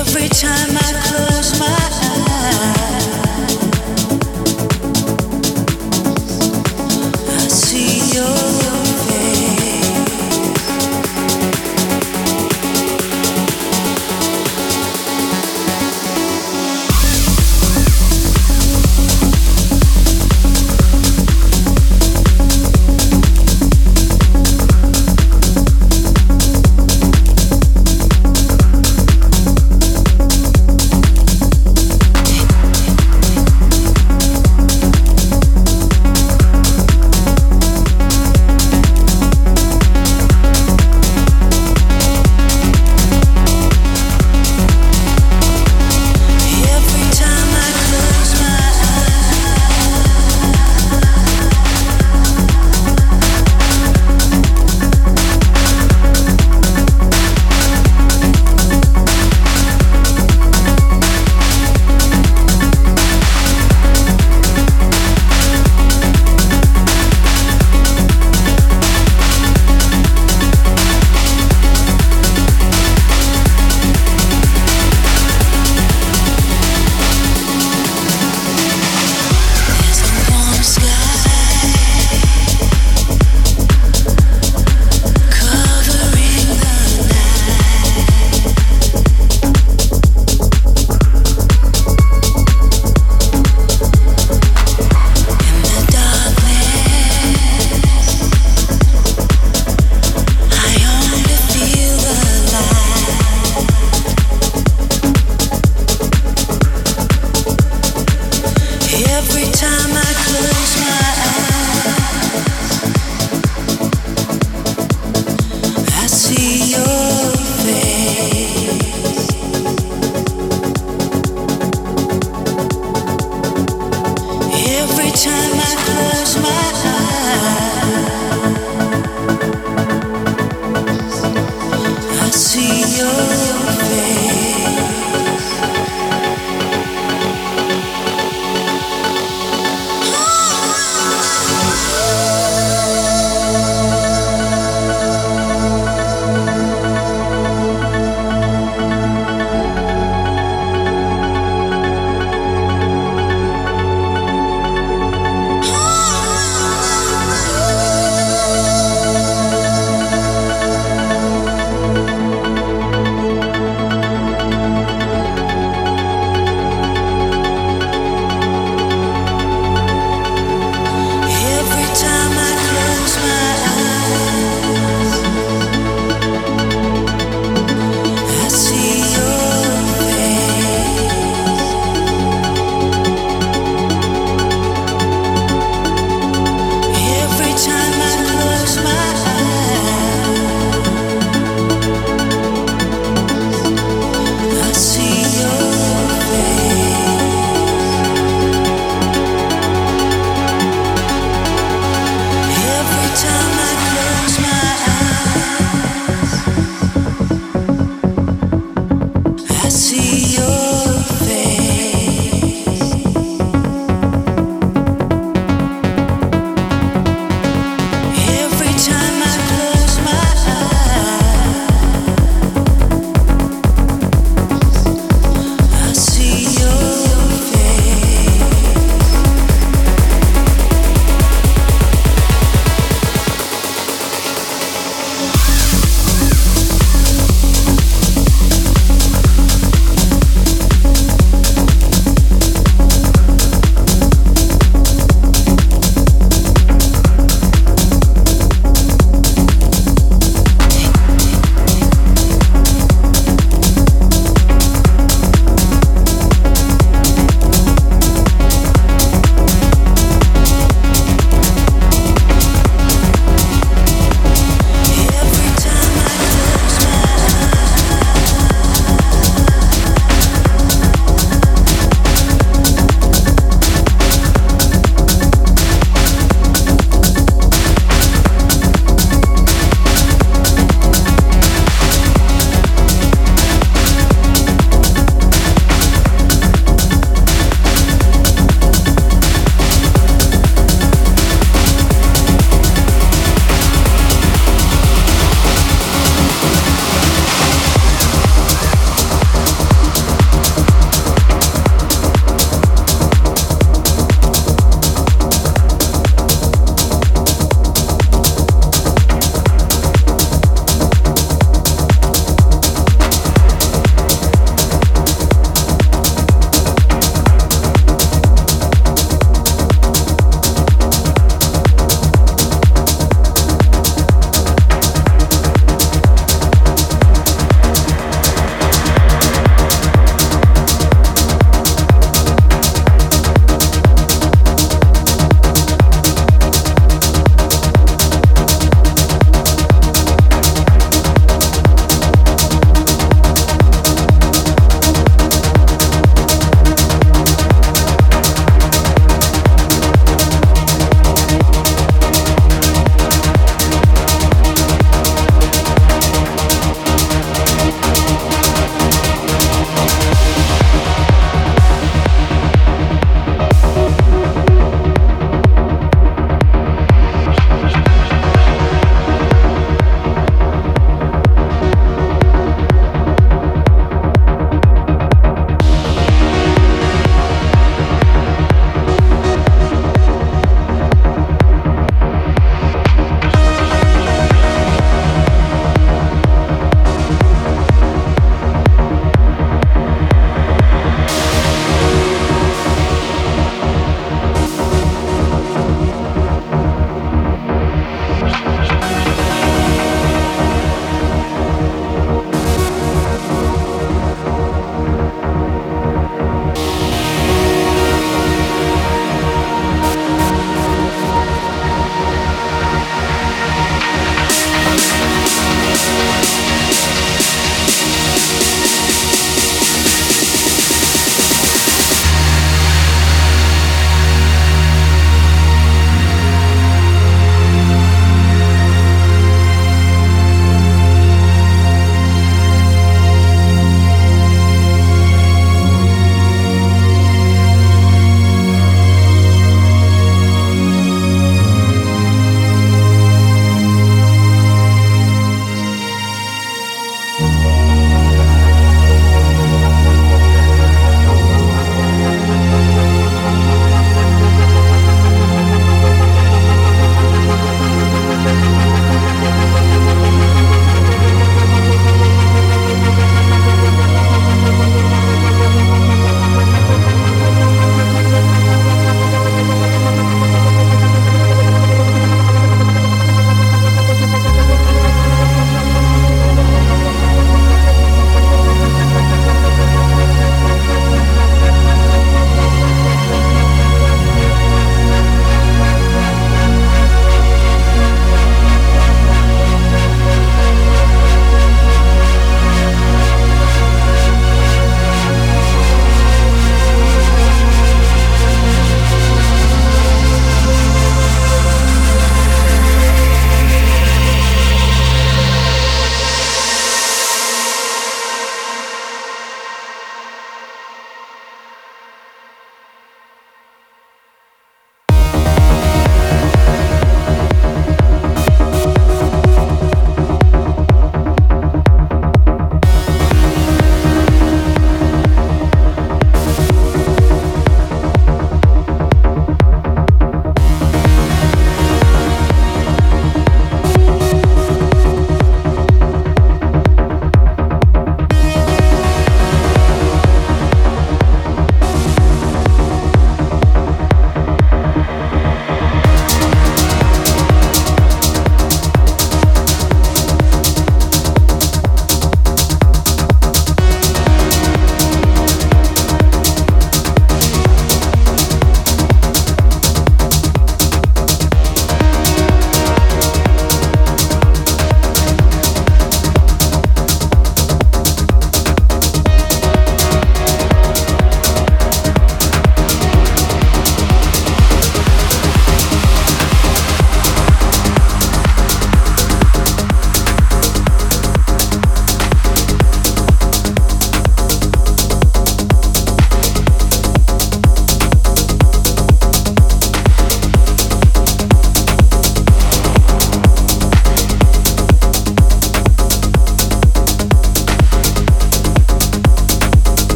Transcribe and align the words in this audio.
Every 0.00 0.30
time 0.30 0.78
I 0.78 0.92
close 1.04 1.29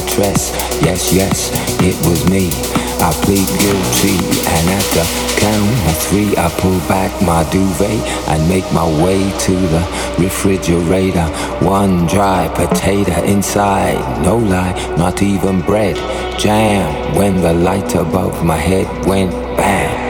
mattress. 0.00 0.50
Yes, 0.82 1.12
yes, 1.12 1.50
it 1.80 1.96
was 2.06 2.28
me. 2.30 2.50
I 3.02 3.12
plead 3.24 3.48
guilty, 3.62 4.16
and 4.54 4.64
at 4.76 4.86
the 4.92 5.04
count 5.40 5.72
of 5.88 5.96
three, 6.04 6.36
I 6.36 6.48
pull 6.60 6.78
back 6.88 7.10
my 7.22 7.48
duvet 7.50 8.00
and 8.28 8.48
make 8.48 8.70
my 8.72 8.84
way 9.02 9.30
to 9.46 9.52
the 9.52 9.82
refrigerator. 10.18 11.26
One 11.64 12.06
dry 12.06 12.48
potato 12.54 13.22
inside, 13.24 14.22
no 14.22 14.36
lie, 14.36 14.74
not 14.96 15.22
even 15.22 15.62
bread. 15.62 15.96
Jam 16.38 17.16
when 17.16 17.40
the 17.40 17.52
light 17.52 17.94
above 17.94 18.44
my 18.44 18.56
head 18.56 18.86
went 19.06 19.32
bam. 19.56 20.09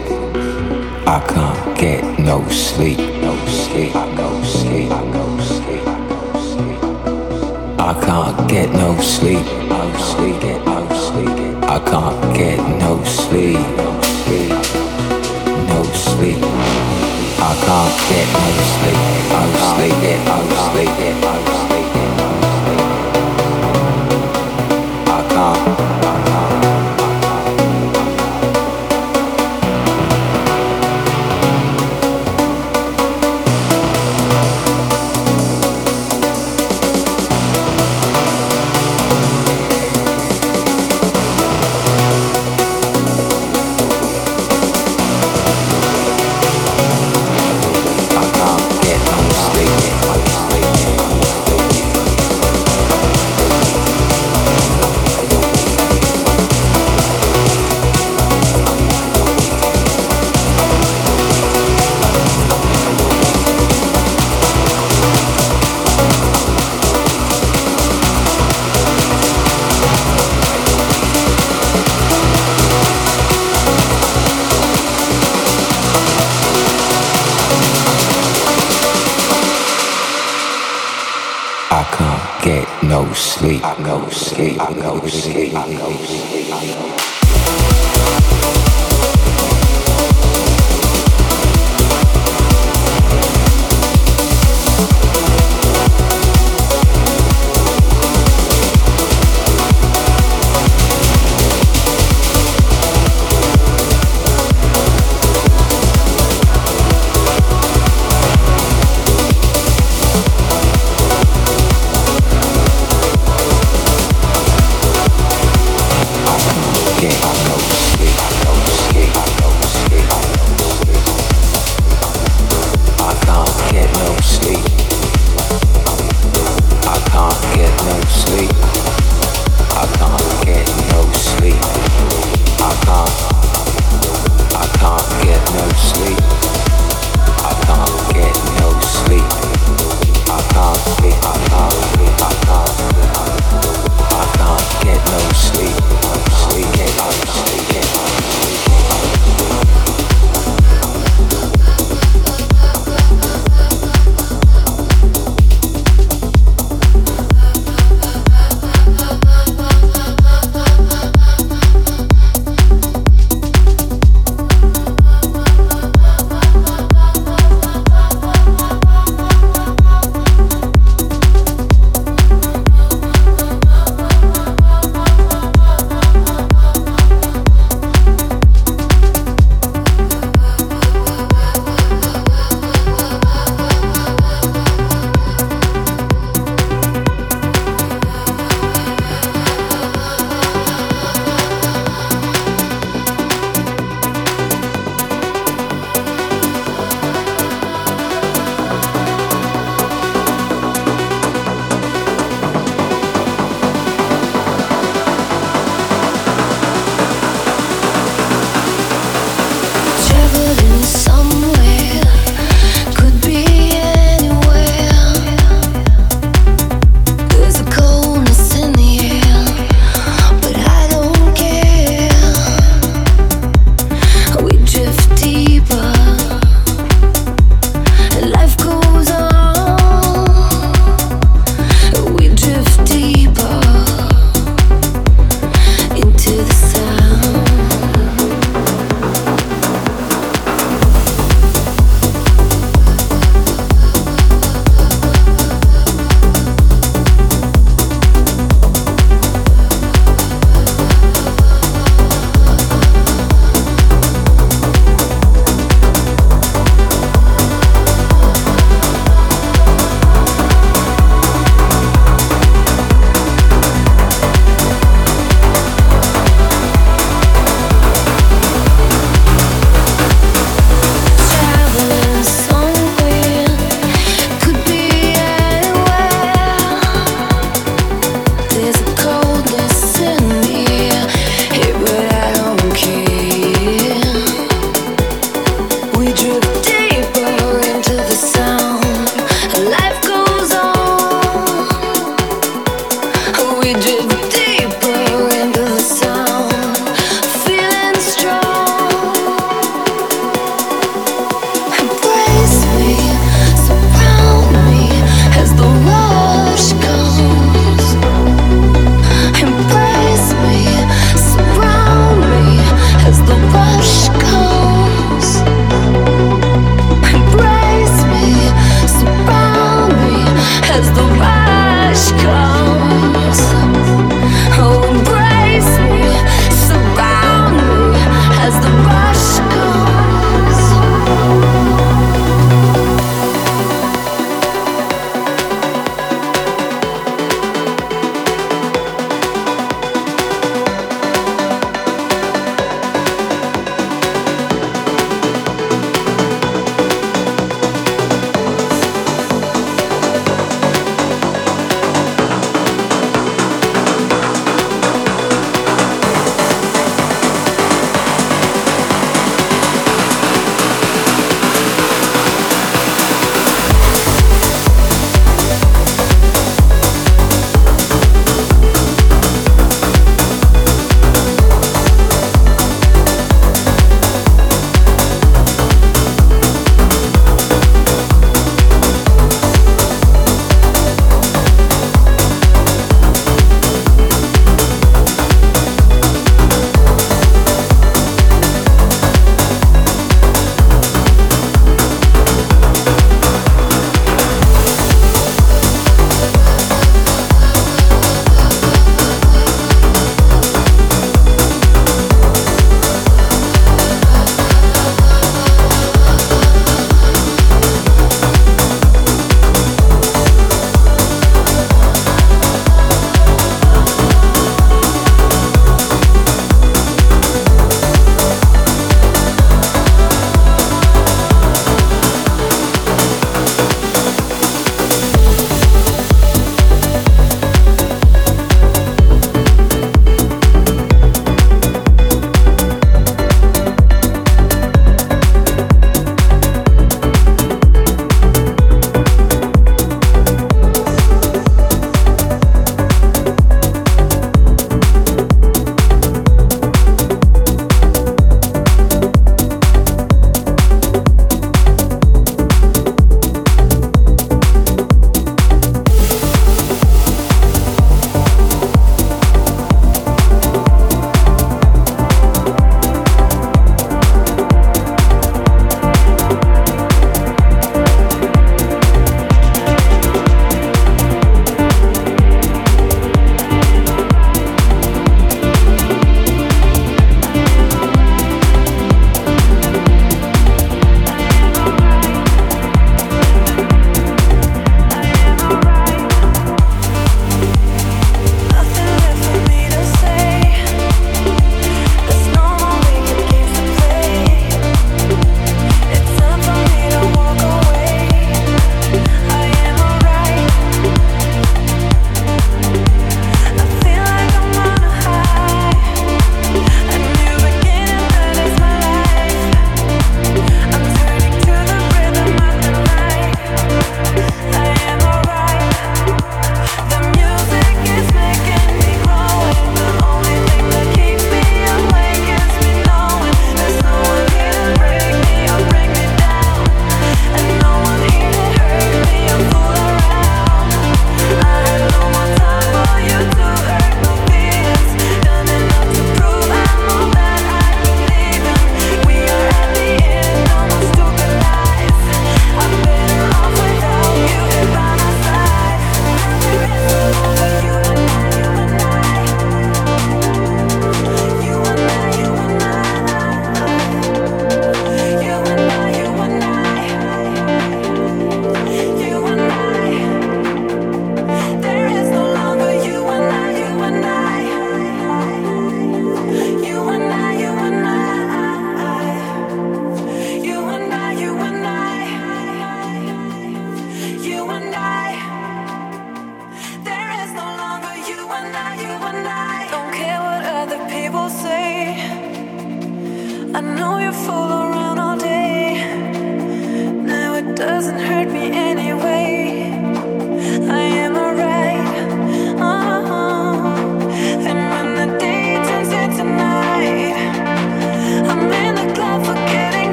I 1.07 1.19
can't 1.27 1.77
get 1.77 2.19
no 2.19 2.47
sleep, 2.49 2.99
no 2.99 3.35
sleep, 3.47 3.93
no 3.93 4.43
sleep, 4.43 4.89
no 4.89 5.39
sleep. 5.39 5.87
I 7.79 7.93
can't 8.05 8.49
get 8.49 8.71
no 8.71 8.95
sleep, 8.99 9.45
no 9.67 9.91
sleep, 9.97 10.41
no 10.65 10.87
sleep. 10.89 11.29
I 11.63 11.79
can't 11.79 12.35
get 12.35 12.59
no 12.79 13.03
sleep, 13.03 13.59
no 13.77 14.01
sleep, 14.01 14.49
no 15.69 15.83
sleep. 16.05 16.37
I 17.39 17.53
can't 17.65 17.97
get 18.09 18.27
no 18.37 18.49
sleep, 18.71 18.99
no 19.31 19.41
sleep, 19.81 20.07
no 20.27 20.37
sleep, 20.37 20.87
no 22.17 22.29
sleep. 22.65 22.85
I 25.07 25.27
can't. 25.29 25.70